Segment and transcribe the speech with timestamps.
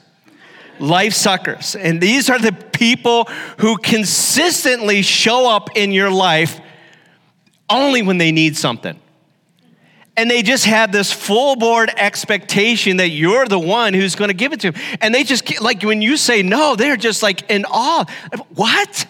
[0.81, 1.76] life suckers.
[1.76, 3.25] And these are the people
[3.58, 6.61] who consistently show up in your life
[7.69, 8.99] only when they need something.
[10.19, 14.34] And they just have this full board expectation that you're the one who's going to
[14.34, 14.82] give it to them.
[15.02, 18.06] And they just, like when you say no, they're just like in awe.
[18.55, 19.06] What?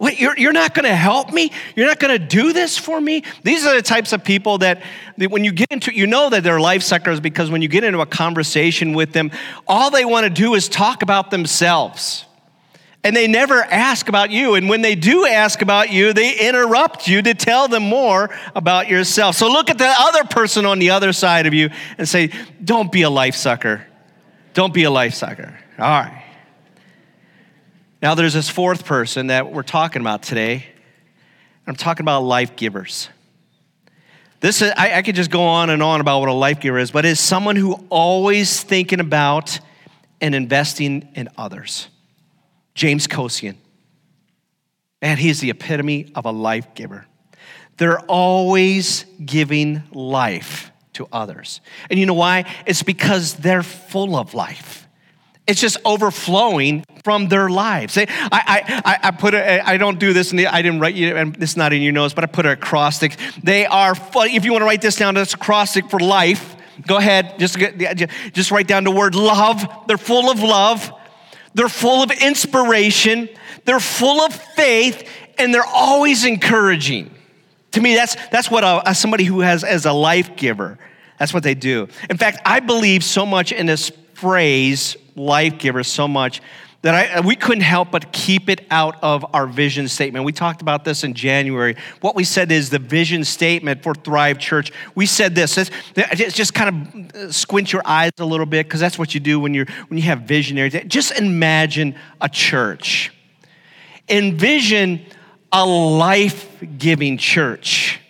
[0.00, 1.50] You're, you're not going to help me?
[1.74, 3.24] You're not going to do this for me?
[3.42, 4.82] These are the types of people that,
[5.16, 7.82] that, when you get into, you know that they're life suckers because when you get
[7.82, 9.32] into a conversation with them,
[9.66, 12.26] all they want to do is talk about themselves.
[13.02, 14.54] And they never ask about you.
[14.54, 18.88] And when they do ask about you, they interrupt you to tell them more about
[18.88, 19.34] yourself.
[19.36, 22.30] So look at the other person on the other side of you and say,
[22.62, 23.84] Don't be a life sucker.
[24.52, 25.56] Don't be a life sucker.
[25.78, 26.24] All right.
[28.00, 30.66] Now, there's this fourth person that we're talking about today.
[31.66, 33.08] I'm talking about life givers.
[34.40, 36.78] This is, I, I could just go on and on about what a life giver
[36.78, 39.58] is, but it's someone who always thinking about
[40.20, 41.88] and investing in others.
[42.74, 43.56] James Kosian.
[45.02, 47.04] Man, he's the epitome of a life giver.
[47.78, 51.60] They're always giving life to others.
[51.90, 52.44] And you know why?
[52.66, 54.87] It's because they're full of life.
[55.48, 57.96] It's just overflowing from their lives.
[57.96, 61.34] I, I, I, put a, I don't do this, and I didn't write you, and
[61.34, 63.16] this is not in your notes, but I put an acrostic.
[63.42, 66.54] They are, if you want to write this down, that's acrostic for life.
[66.86, 69.66] Go ahead, just, just write down the word love.
[69.88, 70.92] They're full of love,
[71.54, 73.30] they're full of inspiration,
[73.64, 75.08] they're full of faith,
[75.38, 77.10] and they're always encouraging.
[77.72, 80.78] To me, that's, that's what a, somebody who has as a life giver,
[81.18, 81.88] that's what they do.
[82.10, 86.40] In fact, I believe so much in this phrase, life giver, so much
[86.82, 90.24] that I, we couldn't help but keep it out of our vision statement.
[90.24, 91.74] We talked about this in January.
[92.02, 94.70] What we said is the vision statement for Thrive Church.
[94.94, 95.56] We said this,
[96.16, 99.40] just kind of uh, squint your eyes a little bit because that's what you do
[99.40, 100.76] when, you're, when you have visionaries.
[100.86, 103.12] Just imagine a church.
[104.08, 105.04] Envision
[105.50, 108.00] a life giving church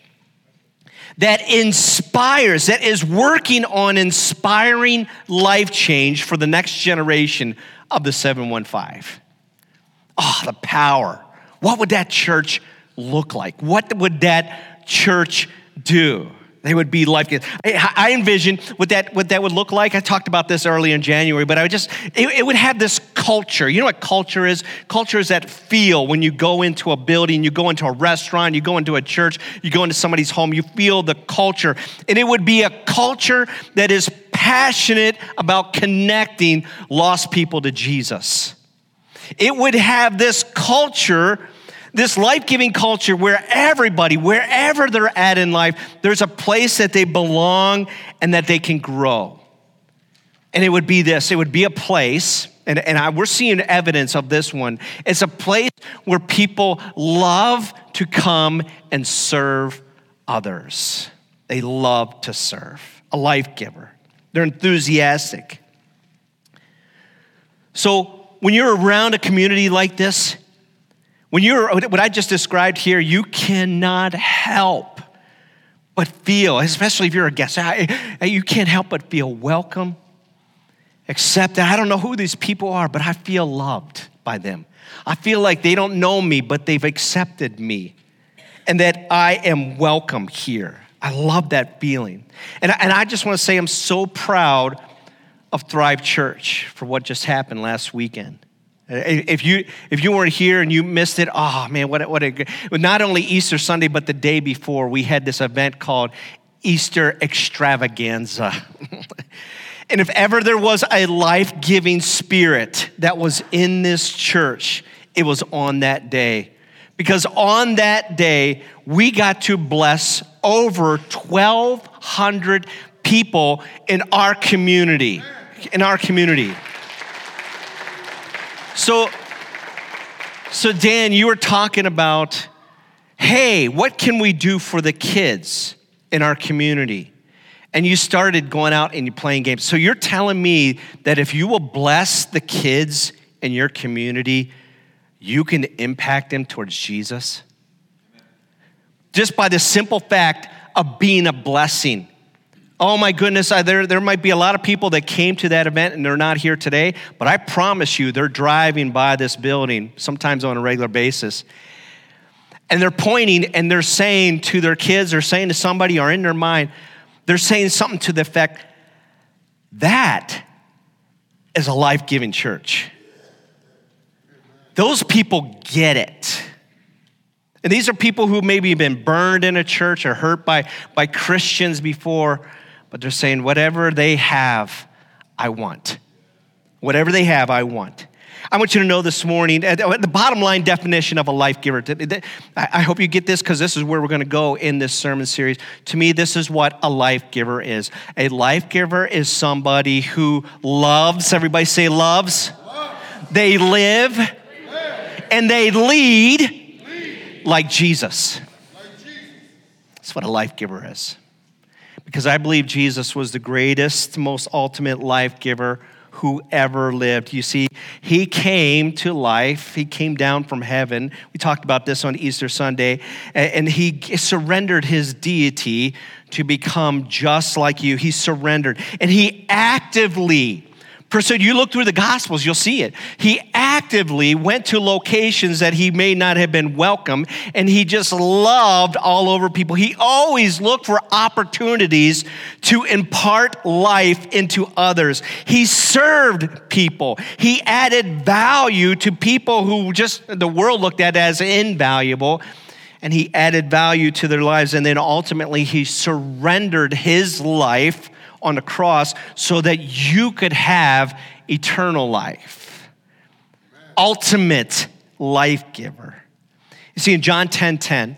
[1.19, 7.57] that inspires, that is working on inspiring life change for the next generation
[7.91, 9.03] of the 715.
[10.17, 11.25] Oh, ah, the power.
[11.61, 12.63] What would that church
[12.97, 13.61] look like?
[13.61, 15.49] What would that church
[15.81, 16.31] do?
[16.63, 17.29] They would be life.
[17.65, 19.95] I envision what that, what that would look like.
[19.95, 22.79] I talked about this early in January, but I would just, it, it, would have
[22.79, 23.69] this culture.
[23.69, 24.65] You know what culture is?
[24.89, 28.57] Culture is that feel when you go into a building, you go into a restaurant,
[28.57, 31.77] you go into a church, you go into somebody's home, you feel the culture.
[32.09, 33.47] And it would be a culture
[33.77, 38.55] that is passionate about connecting lost people to Jesus.
[39.37, 41.39] It would have this culture
[41.99, 46.93] this life giving culture where everybody, wherever they're at in life, there's a place that
[46.93, 47.89] they belong
[48.21, 49.41] and that they can grow.
[50.53, 53.61] And it would be this it would be a place, and, and I, we're seeing
[53.61, 54.79] evidence of this one.
[55.05, 55.71] It's a place
[56.05, 58.63] where people love to come
[58.93, 59.83] and serve
[60.27, 61.11] others.
[61.49, 62.81] They love to serve,
[63.11, 63.91] a life giver.
[64.33, 65.61] They're enthusiastic.
[67.75, 70.37] So when you're around a community like this,
[71.31, 75.01] when you're, what I just described here, you cannot help
[75.95, 77.59] but feel, especially if you're a guest,
[78.23, 79.97] you can't help but feel welcome,
[81.09, 81.65] accepted.
[81.65, 84.65] I don't know who these people are, but I feel loved by them.
[85.05, 87.97] I feel like they don't know me, but they've accepted me
[88.67, 90.81] and that I am welcome here.
[91.01, 92.27] I love that feeling.
[92.63, 94.81] And, and I just want to say I'm so proud
[95.53, 98.39] of Thrive Church for what just happened last weekend.
[98.89, 102.23] If you, if you weren't here and you missed it, oh man, what a, what
[102.23, 106.11] a, not only Easter Sunday, but the day before, we had this event called
[106.63, 108.53] Easter Extravaganza.
[109.91, 114.83] and if ever there was a life giving spirit that was in this church,
[115.15, 116.53] it was on that day.
[116.97, 122.67] Because on that day, we got to bless over 1,200
[123.03, 125.23] people in our community.
[125.73, 126.55] In our community.
[128.79, 129.11] So,
[130.53, 132.47] so Dan, you were talking about,
[133.17, 135.75] hey, what can we do for the kids
[136.13, 137.13] in our community?
[137.75, 139.65] And you started going out and playing games.
[139.65, 144.53] So you're telling me that if you will bless the kids in your community,
[145.19, 147.43] you can impact them towards Jesus?
[149.13, 152.07] Just by the simple fact of being a blessing.
[152.81, 155.49] Oh my goodness, I, there, there might be a lot of people that came to
[155.49, 159.35] that event and they're not here today, but I promise you, they're driving by this
[159.35, 161.43] building sometimes on a regular basis.
[162.71, 166.23] And they're pointing and they're saying to their kids, or saying to somebody, or in
[166.23, 166.71] their mind,
[167.27, 168.65] they're saying something to the effect
[169.73, 170.45] that
[171.57, 172.91] is a life giving church.
[174.77, 176.43] Those people get it.
[177.65, 180.71] And these are people who maybe have been burned in a church or hurt by,
[180.95, 182.49] by Christians before
[182.91, 184.89] but they're saying, whatever they have,
[185.39, 185.99] I want.
[186.81, 188.07] Whatever they have, I want.
[188.51, 191.85] I want you to know this morning the bottom line definition of a life giver.
[192.57, 194.95] I hope you get this because this is where we're going to go in this
[194.95, 195.59] sermon series.
[195.87, 197.91] To me, this is what a life giver is.
[198.17, 202.53] A life giver is somebody who loves, everybody say loves.
[203.31, 204.19] They live
[205.31, 208.41] and they lead like Jesus.
[209.97, 211.17] That's what a life giver is.
[212.09, 215.79] Because I believe Jesus was the greatest, most ultimate life giver
[216.13, 217.35] who ever lived.
[217.35, 217.69] You see,
[218.01, 221.13] he came to life, he came down from heaven.
[221.35, 223.01] We talked about this on Easter Sunday,
[223.35, 225.95] and he surrendered his deity
[226.31, 227.97] to become just like you.
[227.97, 230.68] He surrendered, and he actively
[231.11, 231.43] pursued.
[231.43, 232.95] You look through the Gospels, you'll see it.
[233.17, 238.13] He actively went to locations that he may not have been welcome, and he just
[238.13, 239.77] loved all over people.
[239.77, 242.25] He always looked for opportunities
[242.63, 245.23] to impart life into others.
[245.47, 247.19] He served people.
[247.39, 252.43] He added value to people who just the world looked at as invaluable
[253.01, 254.75] and he added value to their lives.
[254.75, 258.11] And then ultimately, he surrendered his life
[258.43, 261.19] on the cross so that you could have
[261.49, 262.89] eternal life.
[263.73, 263.93] Amen.
[263.97, 266.23] Ultimate life giver.
[266.95, 268.17] You see, in John 10 10,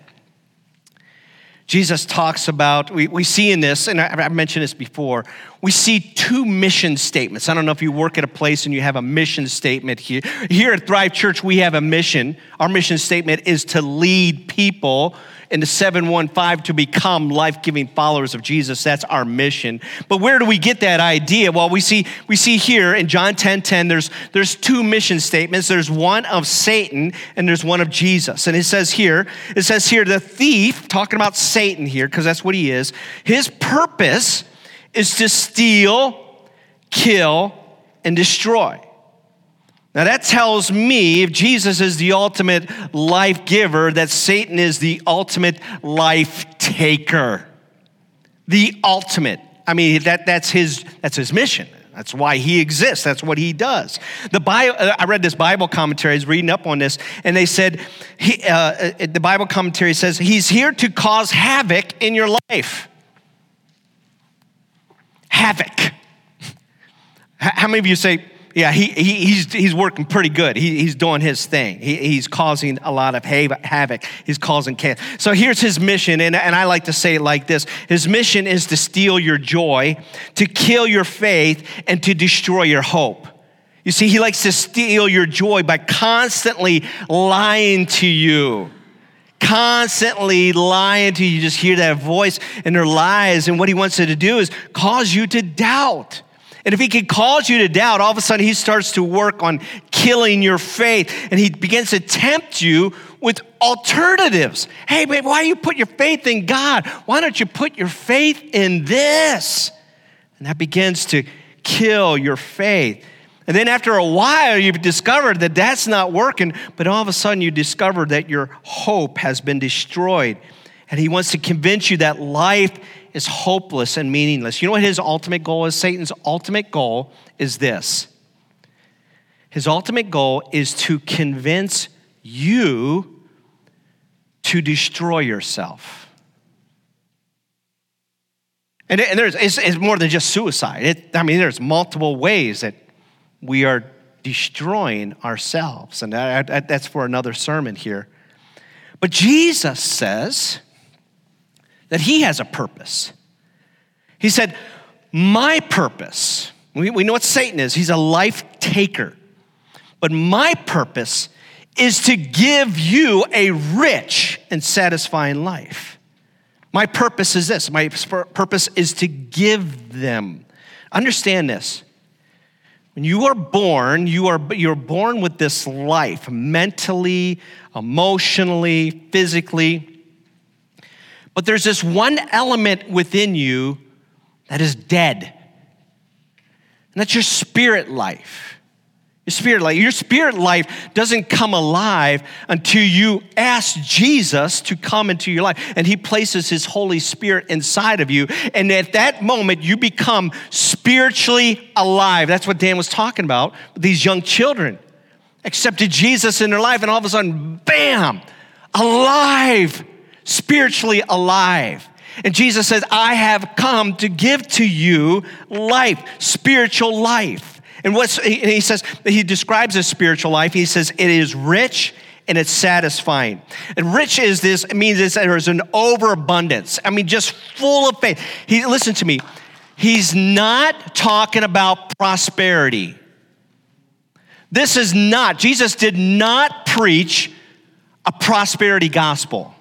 [1.71, 5.25] Jesus talks about, we, we see in this, and I, have mentioned this before,
[5.63, 7.49] we see two mission statements.
[7.49, 10.01] I don't know if you work at a place and you have a mission statement
[10.01, 10.21] here.
[10.51, 12.37] Here at Thrive Church, we have a mission.
[12.59, 15.15] Our mission statement is to lead people
[15.51, 18.83] in the 715 to become life giving followers of Jesus.
[18.85, 19.81] That's our mission.
[20.09, 21.51] But where do we get that idea?
[21.51, 25.67] Well, we see, we see here in John 10 10, there's, there's two mission statements.
[25.67, 28.47] There's one of Satan and there's one of Jesus.
[28.47, 29.27] And it says here,
[29.57, 32.93] it says here, the thief, talking about Satan here, because that's what he is,
[33.25, 34.45] his purpose
[34.95, 36.49] is to steal,
[36.91, 37.55] kill,
[38.05, 38.81] and destroy.
[39.95, 45.03] Now, that tells me if Jesus is the ultimate life giver, that Satan is the
[45.05, 47.45] ultimate life taker.
[48.47, 49.41] The ultimate.
[49.67, 51.69] I mean, that, that's, his, that's his mission.
[51.95, 53.05] That's why he exists.
[53.05, 53.99] That's what he does.
[54.31, 57.37] The Bible, uh, I read this Bible commentary, I was reading up on this, and
[57.37, 57.81] they said,
[58.17, 62.89] he, uh, uh the Bible commentary says, he's here to cause havoc in your life.
[65.29, 65.93] Havoc.
[67.39, 70.57] How many of you say, yeah, he, he, he's, he's working pretty good.
[70.57, 71.79] He, he's doing his thing.
[71.79, 74.05] He, he's causing a lot of havoc.
[74.25, 74.99] He's causing chaos.
[75.19, 78.47] So here's his mission, and, and I like to say it like this His mission
[78.47, 79.97] is to steal your joy,
[80.35, 83.27] to kill your faith, and to destroy your hope.
[83.85, 88.71] You see, he likes to steal your joy by constantly lying to you
[89.41, 91.31] constantly lying to you.
[91.31, 93.49] You just hear that voice in their lies.
[93.49, 96.23] And what he wants to do is cause you to doubt.
[96.65, 99.03] And if he can cause you to doubt, all of a sudden he starts to
[99.03, 104.69] work on killing your faith and he begins to tempt you with alternatives.
[104.89, 106.87] Hey, babe, why do you put your faith in God?
[107.07, 109.71] Why don't you put your faith in this?
[110.39, 111.25] And that begins to
[111.63, 113.05] kill your faith.
[113.47, 117.13] And then after a while, you've discovered that that's not working, but all of a
[117.13, 120.39] sudden you discover that your hope has been destroyed.
[120.91, 122.73] And he wants to convince you that life
[123.13, 124.61] is hopeless and meaningless.
[124.61, 125.75] You know what his ultimate goal is?
[125.75, 128.09] Satan's ultimate goal is this
[129.51, 131.89] his ultimate goal is to convince
[132.23, 133.21] you
[134.45, 136.09] to destroy yourself.
[138.89, 140.83] And, and there's, it's, it's, more than just suicide.
[140.83, 142.75] It, I mean, there's multiple ways that
[143.41, 143.85] we are
[144.23, 146.03] destroying ourselves.
[146.03, 148.09] And that, that's for another sermon here.
[149.01, 150.61] But Jesus says,
[151.91, 153.13] that he has a purpose.
[154.19, 154.57] He said,
[155.13, 159.17] My purpose, we, we know what Satan is, he's a life taker.
[160.01, 161.29] But my purpose
[161.77, 165.99] is to give you a rich and satisfying life.
[166.73, 170.47] My purpose is this my purpose is to give them.
[170.93, 171.83] Understand this.
[172.95, 177.41] When you are born, you are you're born with this life mentally,
[177.75, 180.00] emotionally, physically.
[181.35, 183.79] But there's this one element within you
[184.49, 185.23] that is dead.
[186.93, 188.57] And that's your spirit life.
[189.27, 189.77] Your spirit life.
[189.77, 195.73] Your spirit life doesn't come alive until you ask Jesus to come into your life.
[195.77, 198.27] And he places his Holy Spirit inside of you.
[198.55, 202.27] And at that moment, you become spiritually alive.
[202.27, 204.81] That's what Dan was talking about these young children.
[205.45, 208.21] Accepted Jesus in their life, and all of a sudden, bam,
[208.75, 209.85] alive
[210.31, 211.89] spiritually alive.
[212.25, 217.61] And Jesus says, I have come to give to you life, spiritual life.
[217.83, 220.53] And what's, and he says, he describes his spiritual life.
[220.53, 221.95] He says, it is rich
[222.29, 223.41] and it's satisfying.
[223.77, 226.79] And rich is this, it means it's, there's an overabundance.
[226.85, 228.21] I mean, just full of faith.
[228.47, 229.19] He, listen to me.
[229.77, 232.97] He's not talking about prosperity.
[234.53, 237.33] This is not, Jesus did not preach
[238.05, 239.55] a prosperity gospel.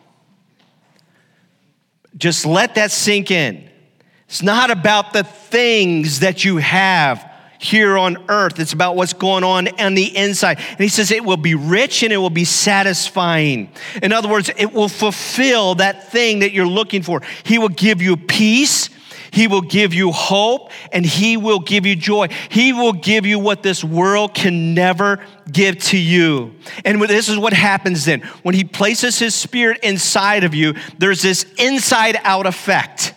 [2.18, 3.70] Just let that sink in.
[4.28, 8.60] It's not about the things that you have here on earth.
[8.60, 10.58] It's about what's going on on the inside.
[10.58, 13.72] And he says it will be rich and it will be satisfying.
[14.01, 17.22] In other words, it will fulfill that thing that you're looking for.
[17.44, 18.89] He will give you peace.
[19.32, 22.28] He will give you hope and He will give you joy.
[22.50, 26.56] He will give you what this world can never give to you.
[26.86, 28.22] And this is what happens then.
[28.44, 33.14] When He places His Spirit inside of you, there's this inside out effect.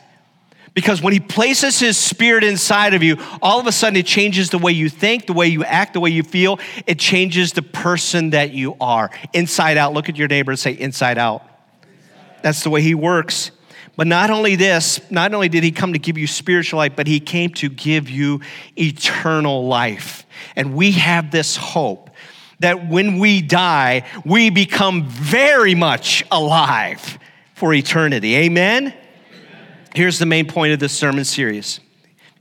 [0.75, 4.49] Because when he places his spirit inside of you, all of a sudden it changes
[4.49, 6.59] the way you think, the way you act, the way you feel.
[6.87, 9.11] It changes the person that you are.
[9.35, 9.93] Inside out.
[9.93, 11.47] Look at your neighbor and say, inside out.
[12.43, 13.51] That's the way he works.
[13.97, 17.07] But not only this, not only did he come to give you spiritual life, but
[17.07, 18.41] he came to give you
[18.77, 20.27] eternal life.
[20.57, 22.11] And we have this hope
[22.61, 27.19] that when we die, we become very much alive
[27.55, 28.37] for eternity.
[28.37, 28.95] Amen?
[29.95, 31.81] Here's the main point of this sermon series.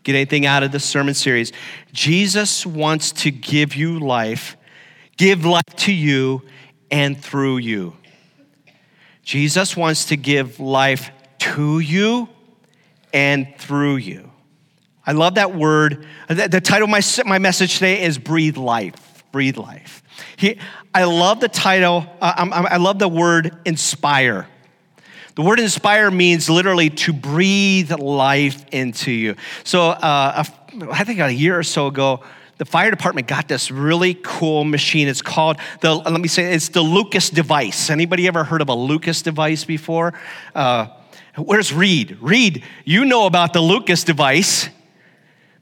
[0.03, 1.51] Get anything out of this sermon series?
[1.91, 4.55] Jesus wants to give you life,
[5.17, 6.43] give life to you
[6.89, 7.97] and through you.
[9.23, 12.29] Jesus wants to give life to you
[13.13, 14.31] and through you.
[15.05, 16.05] I love that word.
[16.29, 19.23] The, title of my, my message today is Breathe Life.
[19.31, 20.03] Breathe Life.
[20.37, 20.59] He,
[20.93, 24.47] I love the title, uh, I love the word inspire.
[25.33, 29.35] The word inspire means literally to breathe life into you.
[29.63, 30.43] So uh,
[30.91, 32.23] I think a year or so ago,
[32.57, 35.07] the fire department got this really cool machine.
[35.07, 37.89] It's called the, let me say, it's the Lucas device.
[37.89, 40.13] Anybody ever heard of a Lucas device before?
[40.53, 40.87] Uh,
[41.37, 42.17] where's Reed?
[42.21, 44.69] Reed, you know about the Lucas device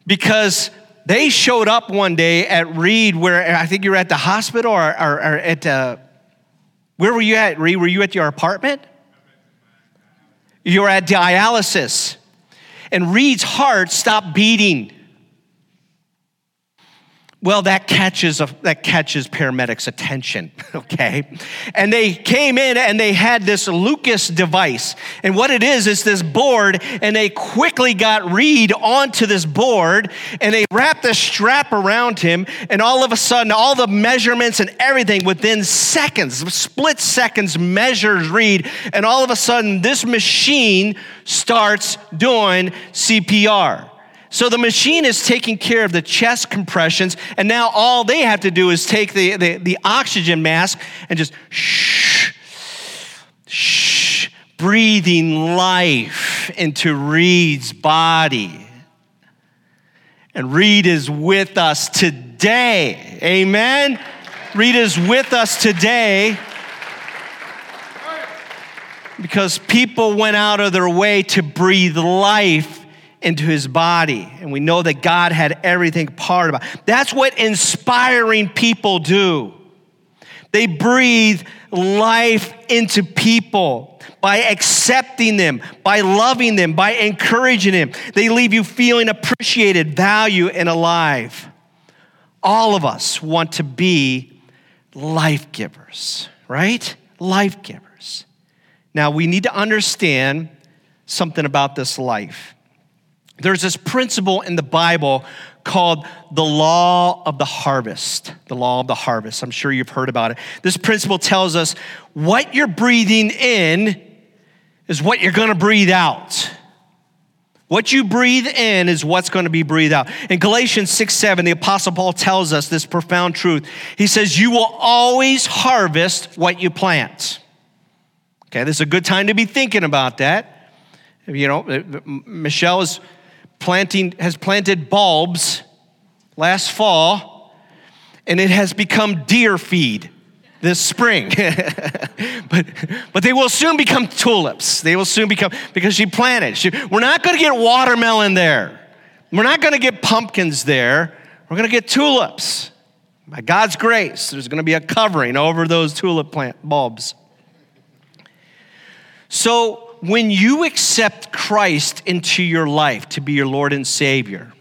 [0.07, 0.71] because
[1.05, 4.71] they showed up one day at Reed where I think you were at the hospital
[4.71, 5.97] or, or, or at, uh,
[6.97, 7.77] where were you at, Reed?
[7.77, 8.81] Were you at your apartment?
[10.63, 12.17] You're at dialysis.
[12.91, 14.91] And Reed's heart stopped beating.
[17.41, 21.25] Well, that catches, a, that catches paramedics' attention, okay?
[21.73, 24.93] And they came in and they had this Lucas device.
[25.23, 30.11] And what it is, is this board, and they quickly got Reed onto this board,
[30.41, 34.59] and they wrapped a strap around him, and all of a sudden, all the measurements
[34.59, 40.95] and everything within seconds, split seconds, measures Reed, and all of a sudden, this machine
[41.23, 43.89] starts doing CPR.
[44.31, 48.41] So the machine is taking care of the chest compressions, and now all they have
[48.41, 52.33] to do is take the, the, the oxygen mask and just shh,
[53.47, 58.67] shh, breathing life into Reed's body.
[60.35, 63.19] And Reed is with us today.
[63.23, 63.99] Amen.
[64.53, 66.37] Reed is with us today
[69.19, 72.78] because people went out of their way to breathe life
[73.21, 74.31] into his body.
[74.39, 76.63] And we know that God had everything part about.
[76.85, 79.53] That's what inspiring people do.
[80.51, 87.91] They breathe life into people by accepting them, by loving them, by encouraging them.
[88.13, 91.47] They leave you feeling appreciated, valued, and alive.
[92.41, 94.41] All of us want to be
[94.95, 96.95] life givers, right?
[97.19, 98.25] Life givers.
[98.93, 100.49] Now, we need to understand
[101.05, 102.55] something about this life.
[103.41, 105.23] There's this principle in the Bible
[105.63, 108.33] called the law of the harvest.
[108.47, 109.43] The law of the harvest.
[109.43, 110.37] I'm sure you've heard about it.
[110.61, 111.75] This principle tells us
[112.13, 114.01] what you're breathing in
[114.87, 116.51] is what you're going to breathe out.
[117.67, 120.09] What you breathe in is what's going to be breathed out.
[120.29, 123.67] In Galatians 6 7, the Apostle Paul tells us this profound truth.
[123.95, 127.39] He says, You will always harvest what you plant.
[128.47, 130.71] Okay, this is a good time to be thinking about that.
[131.27, 132.99] You know, Michelle is
[133.59, 135.63] planting, has planted bulbs
[136.35, 137.53] last fall,
[138.25, 140.09] and it has become deer feed
[140.61, 141.29] this spring.
[142.49, 142.65] but,
[143.13, 144.81] but they will soon become tulips.
[144.81, 146.57] They will soon become, because she planted.
[146.57, 148.79] She, we're not going to get watermelon there.
[149.31, 151.15] We're not going to get pumpkins there.
[151.49, 152.71] We're going to get tulips.
[153.27, 157.13] By God's grace, there's going to be a covering over those tulip plant bulbs.
[159.29, 164.53] So, when you accept Christ into your life to be your Lord and Savior,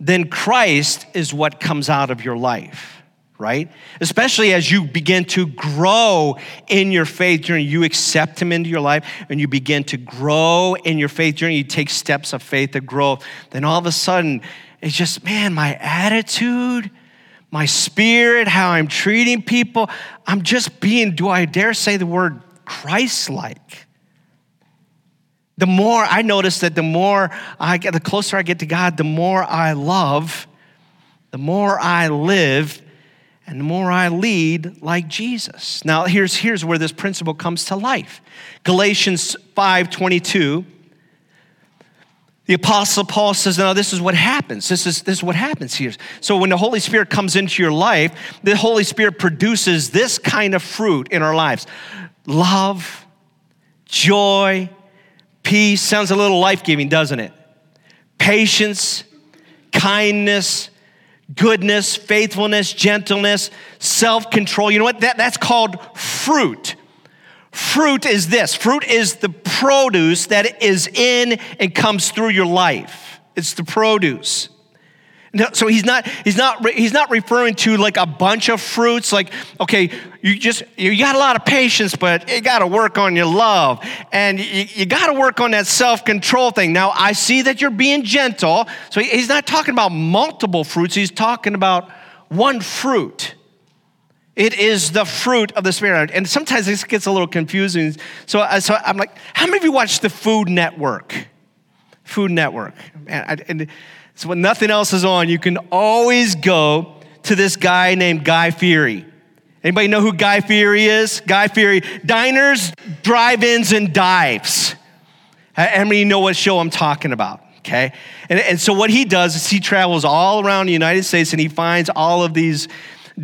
[0.00, 2.98] then Christ is what comes out of your life
[3.38, 3.70] right?
[4.00, 6.36] Especially as you begin to grow
[6.66, 10.74] in your faith journey, you accept Him into your life and you begin to grow
[10.84, 13.92] in your faith journey, you take steps of faith to growth, then all of a
[13.92, 14.42] sudden,
[14.80, 16.90] it's just, man, my attitude,
[17.50, 19.88] my spirit, how I'm treating people,
[20.26, 23.87] I'm just being, do I dare say the word Christ like?
[25.58, 28.96] The more I notice that the more I get, the closer I get to God,
[28.96, 30.46] the more I love,
[31.32, 32.80] the more I live,
[33.44, 35.84] and the more I lead like Jesus.
[35.84, 38.20] Now, here's, here's where this principle comes to life.
[38.62, 40.64] Galatians 5 22.
[42.44, 44.68] The Apostle Paul says, No, this is what happens.
[44.68, 45.92] This is, this is what happens here.
[46.20, 50.54] So, when the Holy Spirit comes into your life, the Holy Spirit produces this kind
[50.54, 51.66] of fruit in our lives
[52.26, 53.06] love,
[53.86, 54.70] joy,
[55.48, 55.80] peace.
[55.80, 57.32] Sounds a little life giving, doesn't it?
[58.18, 59.02] Patience,
[59.72, 60.68] kindness,
[61.34, 64.70] goodness, faithfulness, gentleness, self control.
[64.70, 65.00] You know what?
[65.00, 66.76] That, that's called fruit.
[67.50, 73.18] Fruit is this fruit is the produce that is in and comes through your life.
[73.34, 74.50] It's the produce.
[75.52, 79.30] So he's not, he's not, he's not referring to like a bunch of fruits, like,
[79.60, 79.90] okay,
[80.22, 83.26] you just, you got a lot of patience, but you got to work on your
[83.26, 83.84] love.
[84.10, 86.72] And you, you got to work on that self control thing.
[86.72, 88.66] Now, I see that you're being gentle.
[88.90, 91.90] So he's not talking about multiple fruits, he's talking about
[92.28, 93.34] one fruit.
[94.34, 96.12] It is the fruit of the Spirit.
[96.14, 97.96] And sometimes this gets a little confusing.
[98.24, 101.26] So, uh, so I'm like, how many of you watch the Food Network?
[102.04, 102.74] Food Network.
[103.08, 103.66] And, and
[104.18, 108.50] so when nothing else is on, you can always go to this guy named Guy
[108.50, 109.06] Fieri.
[109.62, 111.20] Anybody know who Guy Fieri is?
[111.20, 112.72] Guy Fieri, diners,
[113.04, 114.74] drive-ins, and dives.
[115.52, 117.42] How many know what show I'm talking about?
[117.58, 117.92] Okay.
[118.28, 121.38] And, and so what he does is he travels all around the United States and
[121.38, 122.66] he finds all of these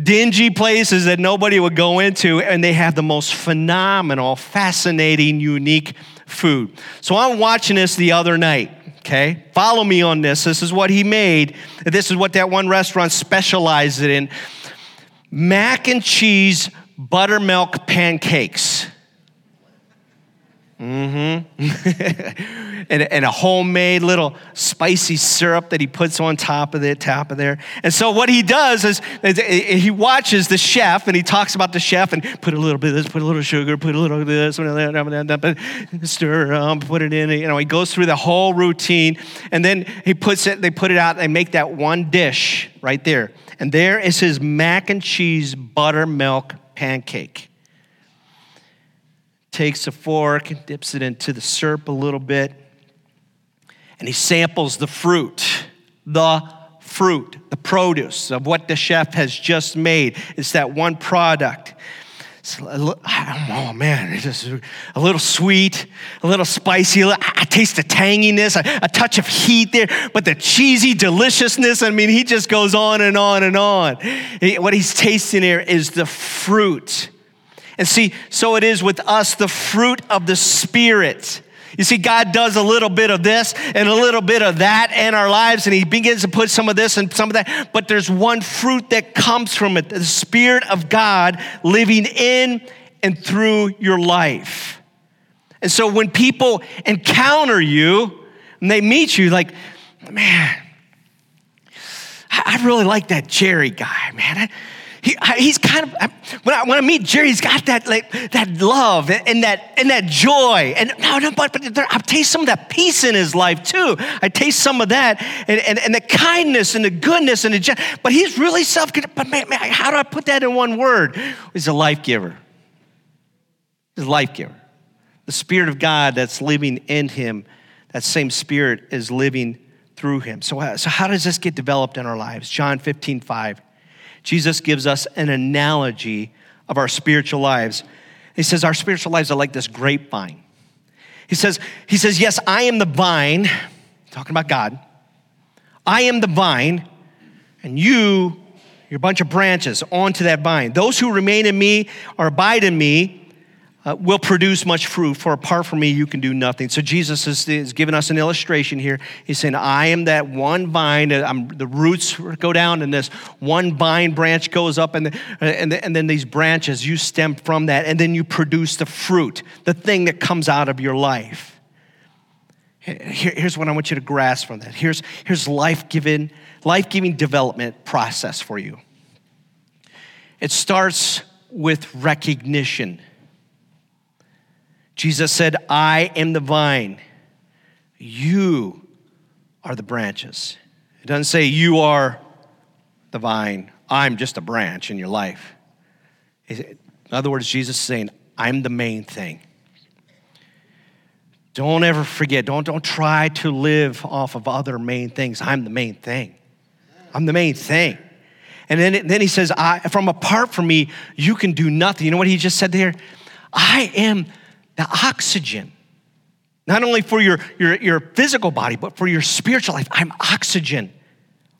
[0.01, 5.93] dingy places that nobody would go into, and they have the most phenomenal, fascinating, unique
[6.25, 6.71] food.
[7.01, 9.43] So I'm watching this the other night okay?
[9.53, 10.43] Follow me on this.
[10.43, 11.55] This is what he made.
[11.85, 14.29] This is what that one restaurant specialized in
[15.29, 18.87] mac and cheese buttermilk pancakes.
[20.79, 22.85] Mm-hmm.
[22.89, 27.31] and, and, a homemade little spicy syrup that he puts on top of the top
[27.31, 27.59] of there.
[27.81, 29.37] And so what he does is, is
[29.81, 32.89] he watches the chef and he talks about the chef and put a little bit
[32.89, 34.57] of this, put a little sugar, put a little of this,
[36.03, 37.29] stir um, put it in.
[37.29, 39.17] You know, he goes through the whole routine
[39.53, 40.61] and then he puts it.
[40.61, 41.15] They put it out.
[41.15, 46.53] They make that one dish right there, and there is his mac and cheese buttermilk
[46.75, 47.49] pancake
[49.55, 52.51] takes a fork and dips it into the syrup a little bit,
[53.99, 55.65] and he samples the fruit,
[56.05, 56.43] the
[56.81, 60.17] fruit, the produce of what the chef has just made.
[60.35, 61.73] It's that one product.
[62.61, 64.45] oh man, it's just
[64.93, 65.87] a little sweet,
[66.21, 67.05] a little spicy.
[67.05, 71.81] I taste the tanginess, a, a touch of heat there, but the cheesy deliciousness.
[71.81, 73.95] I mean, he just goes on and on and on.
[74.57, 77.09] What he's tasting here is the fruit
[77.77, 81.41] and see, so it is with us, the fruit of the Spirit.
[81.77, 84.91] You see, God does a little bit of this and a little bit of that
[84.95, 87.69] in our lives, and He begins to put some of this and some of that.
[87.73, 92.61] But there's one fruit that comes from it the Spirit of God living in
[93.03, 94.81] and through your life.
[95.61, 98.23] And so when people encounter you
[98.61, 99.51] and they meet you, like,
[100.09, 100.61] man,
[102.31, 104.37] I really like that Jerry guy, man.
[104.37, 104.49] I,
[105.05, 106.11] he, he's kind of
[106.43, 109.91] when I, when I meet Jerry, he's got that like that love and that and
[109.91, 110.73] that joy.
[110.75, 113.61] And no, no, but, but there, I taste some of that peace in his life
[113.61, 113.95] too.
[113.99, 117.97] I taste some of that and, and, and the kindness and the goodness and the
[118.01, 118.91] but he's really self.
[118.93, 121.15] But man, man, how do I put that in one word?
[121.53, 122.35] He's a life giver.
[123.95, 124.55] He's a life giver.
[125.27, 127.45] The Spirit of God that's living in him,
[127.93, 129.59] that same Spirit is living
[129.95, 130.41] through him.
[130.41, 132.49] So, uh, so how does this get developed in our lives?
[132.49, 133.61] John 15, 5.
[134.25, 136.33] Jesus gives us an analogy
[136.67, 137.83] of our spiritual lives.
[138.35, 140.43] He says, Our spiritual lives are like this grapevine.
[141.27, 143.47] He says, he says, Yes, I am the vine,
[144.11, 144.79] talking about God.
[145.85, 146.89] I am the vine,
[147.61, 148.35] and you,
[148.89, 150.73] you're a bunch of branches onto that vine.
[150.73, 153.24] Those who remain in me or abide in me
[153.85, 156.69] uh, will produce much fruit, for apart from me, you can do nothing.
[156.69, 158.99] So Jesus is, is giving us an illustration here.
[159.25, 163.77] He's saying, I am that one vine, I'm, the roots go down, and this one
[163.77, 167.67] vine branch goes up, and, the, and, the, and then these branches, you stem from
[167.67, 171.51] that, and then you produce the fruit, the thing that comes out of your life.
[172.79, 174.73] Here, here's what I want you to grasp from that.
[174.73, 176.31] Here's, here's life-giving,
[176.63, 178.79] life-giving development process for you.
[180.39, 182.99] It starts with recognition.
[184.95, 186.99] Jesus said, I am the vine,
[187.97, 188.87] you
[189.63, 190.57] are the branches.
[191.01, 192.19] It doesn't say you are
[193.11, 195.53] the vine, I'm just a branch in your life.
[196.47, 196.77] In
[197.11, 199.41] other words, Jesus is saying, I'm the main thing.
[201.53, 205.41] Don't ever forget, don't, don't try to live off of other main things.
[205.41, 206.35] I'm the main thing.
[207.13, 207.97] I'm the main thing.
[208.67, 212.05] And then, then he says, I, From apart from me, you can do nothing.
[212.05, 212.93] You know what he just said there?
[213.53, 214.25] I am
[214.75, 215.71] the oxygen.
[216.67, 219.87] Not only for your, your, your physical body, but for your spiritual life.
[219.91, 220.91] I'm oxygen.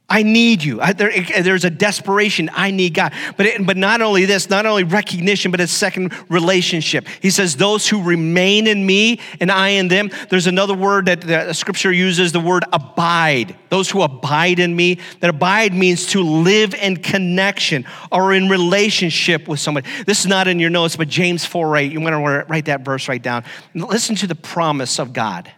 [0.08, 0.80] I need you.
[0.82, 2.52] I, there, there's a desperation.
[2.54, 3.12] I need God.
[3.38, 7.08] But, it, but not only this, not only recognition, but a second relationship.
[7.22, 10.12] He says, Those who remain in me and I in them.
[10.30, 13.56] There's another word that the scripture uses the word abide.
[13.70, 15.00] Those who abide in me.
[15.22, 19.90] That abide means to live in connection or in relationship with somebody.
[20.06, 21.92] This is not in your notes, but James 4 8.
[21.92, 23.44] You want to write that verse right down.
[23.74, 25.52] Listen to the promise of God.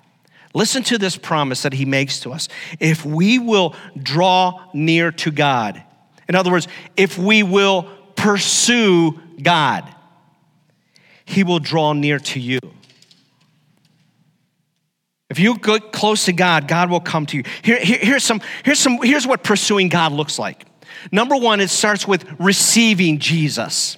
[0.54, 2.48] Listen to this promise that he makes to us.
[2.80, 5.84] If we will draw near to God,
[6.28, 7.84] in other words, if we will
[8.16, 9.84] pursue God,
[11.26, 12.60] he will draw near to you.
[15.30, 17.44] If you get close to God, God will come to you.
[17.62, 20.66] Here, here, here's, some, here's, some, here's what pursuing God looks like.
[21.12, 23.98] Number one, it starts with receiving Jesus.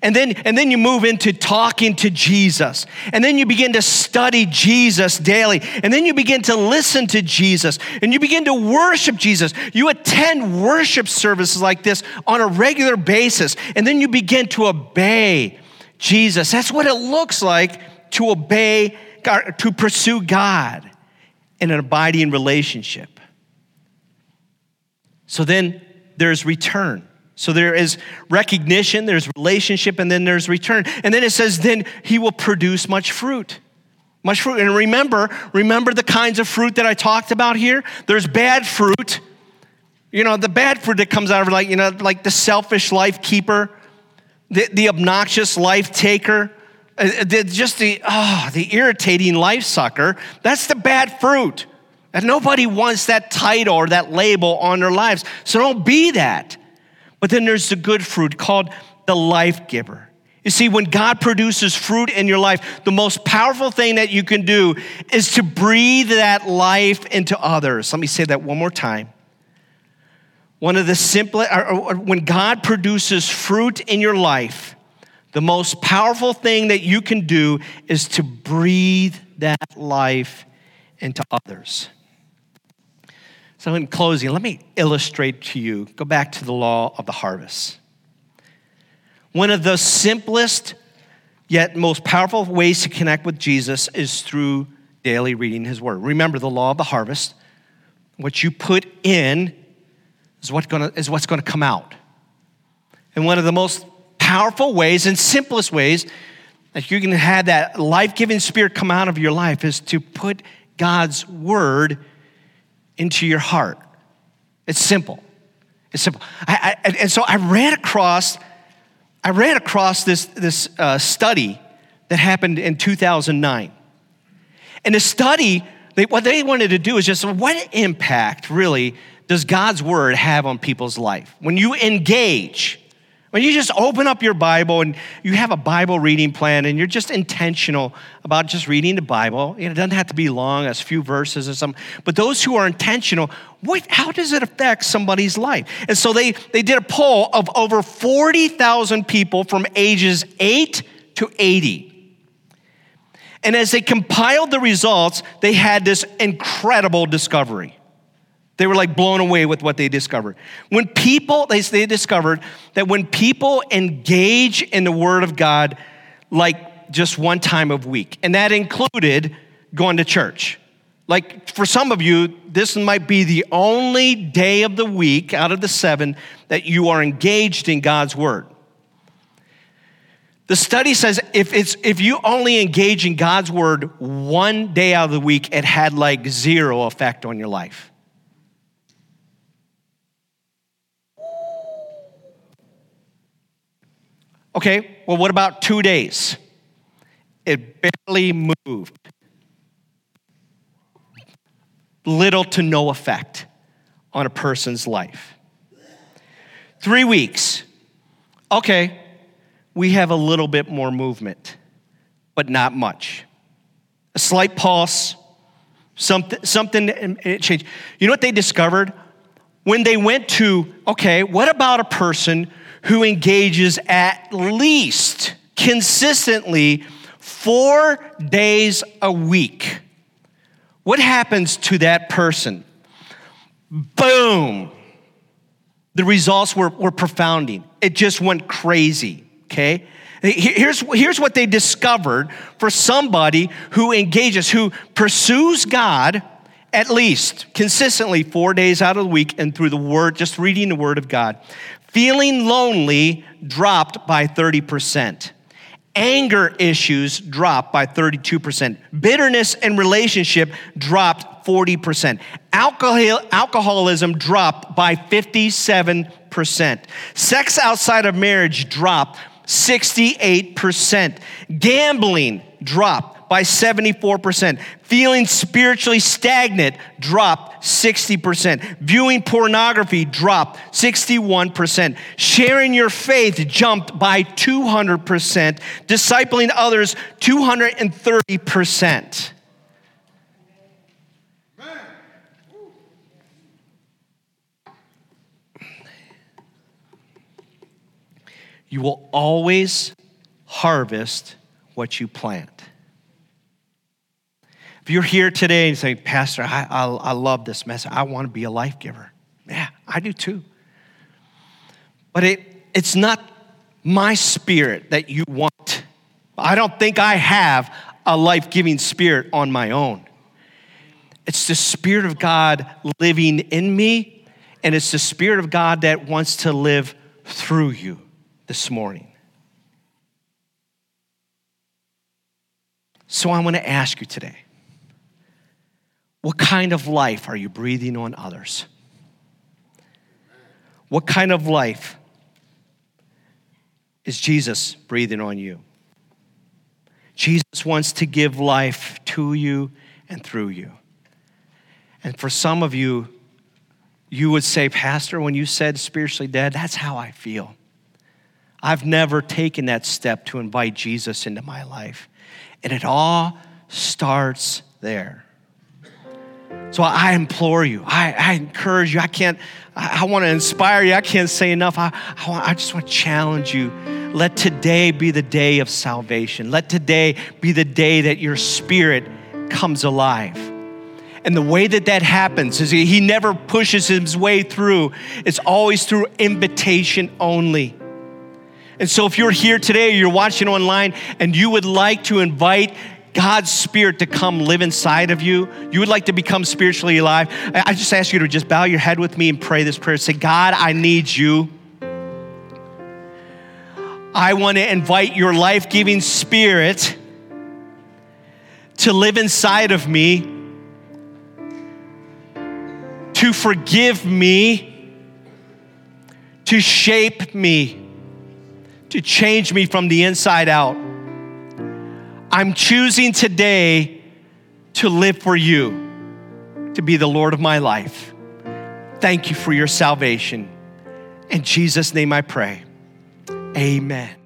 [0.00, 2.86] And then, and then you move into talking to Jesus.
[3.12, 5.60] And then you begin to study Jesus daily.
[5.82, 7.78] And then you begin to listen to Jesus.
[8.00, 9.52] And you begin to worship Jesus.
[9.74, 13.56] You attend worship services like this on a regular basis.
[13.76, 15.58] And then you begin to obey
[15.98, 16.50] Jesus.
[16.50, 20.88] That's what it looks like to obey, God, to pursue God
[21.60, 23.20] in an abiding relationship.
[25.26, 25.82] So then
[26.16, 27.08] there's return.
[27.34, 30.84] So there is recognition, there's relationship, and then there's return.
[31.02, 33.58] And then it says, then he will produce much fruit.
[34.22, 34.60] Much fruit.
[34.60, 37.82] And remember, remember the kinds of fruit that I talked about here?
[38.06, 39.20] There's bad fruit.
[40.12, 42.92] You know, the bad fruit that comes out of like, you know, like the selfish
[42.92, 43.70] life keeper,
[44.50, 46.52] the, the obnoxious life taker,
[46.98, 50.16] uh, the, just the, oh, the irritating life sucker.
[50.42, 51.66] That's the bad fruit.
[52.12, 55.24] And nobody wants that title or that label on their lives.
[55.44, 56.58] So don't be that.
[57.22, 58.70] But then there's the good fruit called
[59.06, 60.08] the life giver.
[60.42, 64.24] You see, when God produces fruit in your life, the most powerful thing that you
[64.24, 64.74] can do
[65.12, 67.92] is to breathe that life into others.
[67.92, 69.12] Let me say that one more time.
[70.58, 71.48] One of the simplest,
[71.96, 74.74] when God produces fruit in your life,
[75.30, 80.44] the most powerful thing that you can do is to breathe that life
[80.98, 81.88] into others.
[83.62, 87.12] So, in closing, let me illustrate to you, go back to the law of the
[87.12, 87.78] harvest.
[89.30, 90.74] One of the simplest
[91.46, 94.66] yet most powerful ways to connect with Jesus is through
[95.04, 95.98] daily reading his word.
[95.98, 97.34] Remember the law of the harvest.
[98.16, 99.54] What you put in
[100.42, 101.94] is, what gonna, is what's going to come out.
[103.14, 103.86] And one of the most
[104.18, 106.04] powerful ways and simplest ways
[106.72, 110.00] that you can have that life giving spirit come out of your life is to
[110.00, 110.42] put
[110.78, 112.04] God's word
[112.96, 113.78] into your heart.
[114.66, 115.22] It's simple.
[115.92, 116.22] It's simple.
[116.46, 118.38] I, I, and so I ran across,
[119.22, 121.60] I ran across this, this uh, study
[122.08, 123.72] that happened in 2009.
[124.84, 128.94] And the study, they, what they wanted to do is just what impact really
[129.28, 131.34] does God's word have on people's life?
[131.40, 132.81] When you engage,
[133.32, 136.76] when you just open up your Bible and you have a Bible reading plan and
[136.76, 140.74] you're just intentional about just reading the Bible, it doesn't have to be long, a
[140.74, 141.82] few verses or something.
[142.04, 143.30] But those who are intentional,
[143.62, 145.66] what, how does it affect somebody's life?
[145.88, 150.82] And so they, they did a poll of over 40,000 people from ages 8
[151.14, 152.18] to 80.
[153.42, 157.78] And as they compiled the results, they had this incredible discovery.
[158.56, 160.36] They were like blown away with what they discovered.
[160.68, 162.40] When people, they, they discovered
[162.74, 165.76] that when people engage in the Word of God,
[166.30, 169.34] like just one time of week, and that included
[169.74, 170.58] going to church.
[171.08, 175.52] Like for some of you, this might be the only day of the week out
[175.52, 176.16] of the seven
[176.48, 178.46] that you are engaged in God's Word.
[180.46, 185.06] The study says if, it's, if you only engage in God's Word one day out
[185.06, 187.91] of the week, it had like zero effect on your life.
[194.54, 196.36] Okay, well, what about two days?
[197.46, 198.98] It barely moved.
[202.04, 203.46] little to no effect
[204.12, 205.34] on a person's life.
[206.80, 207.62] Three weeks.
[208.50, 209.00] Okay,
[209.74, 211.56] we have a little bit more movement,
[212.34, 213.24] but not much.
[214.14, 215.16] A slight pulse,
[215.94, 217.64] something, something it changed.
[217.98, 218.92] You know what they discovered?
[219.64, 222.50] When they went to, okay, what about a person
[222.84, 226.84] who engages at least consistently
[227.18, 229.80] four days a week?
[230.82, 232.64] What happens to that person?
[233.70, 234.70] Boom.
[235.94, 237.64] The results were, were profounding.
[237.80, 239.86] It just went crazy, okay?
[240.22, 246.22] Here's, here's what they discovered for somebody who engages, who pursues God
[246.72, 250.68] at least consistently four days out of the week and through the Word, just reading
[250.68, 251.38] the Word of God.
[251.92, 255.30] Feeling lonely dropped by 30%.
[255.94, 258.78] Anger issues dropped by 32%.
[258.98, 262.18] Bitterness in relationship dropped 40%.
[262.50, 266.84] Alcohol, alcoholism dropped by 57%.
[267.12, 271.18] Sex outside of marriage dropped 68%.
[271.58, 274.60] Gambling dropped by 74%.
[274.82, 278.80] Feeling spiritually stagnant dropped 60%.
[278.80, 281.96] Viewing pornography dropped 61%.
[282.18, 285.58] Sharing your faith jumped by 200%.
[285.86, 289.30] Discipling others 230%.
[298.68, 299.94] You will always
[300.44, 301.36] harvest
[301.74, 302.50] what you plant.
[304.82, 308.26] If you're here today and say, Pastor, I, I, I love this message, I want
[308.26, 309.12] to be a life giver.
[309.48, 310.42] Yeah, I do too.
[312.12, 312.40] But it,
[312.74, 313.22] it's not
[313.84, 315.84] my spirit that you want.
[316.36, 317.72] I don't think I have
[318.04, 320.04] a life giving spirit on my own.
[321.26, 322.66] It's the Spirit of God
[322.98, 324.24] living in me,
[324.64, 328.00] and it's the Spirit of God that wants to live through you
[328.48, 329.06] this morning.
[333.06, 334.41] So I want to ask you today
[336.22, 338.66] what kind of life are you breathing on others?
[340.88, 341.96] What kind of life
[344.04, 345.60] is Jesus breathing on you?
[347.14, 349.70] Jesus wants to give life to you
[350.08, 350.72] and through you.
[352.04, 353.08] And for some of you,
[354.08, 357.54] you would say, Pastor, when you said spiritually dead, that's how I feel.
[358.62, 362.08] I've never taken that step to invite Jesus into my life.
[362.62, 365.24] And it all starts there.
[366.72, 369.38] So I implore you, I, I encourage you, I can't,
[369.76, 371.76] I, I want to inspire you, I can't say enough.
[371.76, 373.70] I, I, want, I just want to challenge you.
[374.14, 376.50] Let today be the day of salvation.
[376.50, 379.04] Let today be the day that your spirit
[379.50, 380.36] comes alive.
[381.24, 384.92] And the way that that happens is he never pushes his way through,
[385.24, 387.76] it's always through invitation only.
[388.78, 392.74] And so, if you're here today, you're watching online, and you would like to invite
[393.14, 397.28] God's Spirit to come live inside of you, you would like to become spiritually alive,
[397.54, 399.96] I just ask you to just bow your head with me and pray this prayer.
[399.96, 401.48] Say, God, I need you.
[404.14, 406.96] I want to invite your life giving spirit
[408.78, 410.20] to live inside of me,
[413.14, 414.94] to forgive me,
[416.46, 417.82] to shape me
[418.92, 420.76] to change me from the inside out.
[422.34, 424.02] I'm choosing today
[424.74, 428.14] to live for you, to be the Lord of my life.
[429.00, 430.48] Thank you for your salvation.
[431.28, 432.64] In Jesus' name I pray.
[433.30, 434.21] Amen.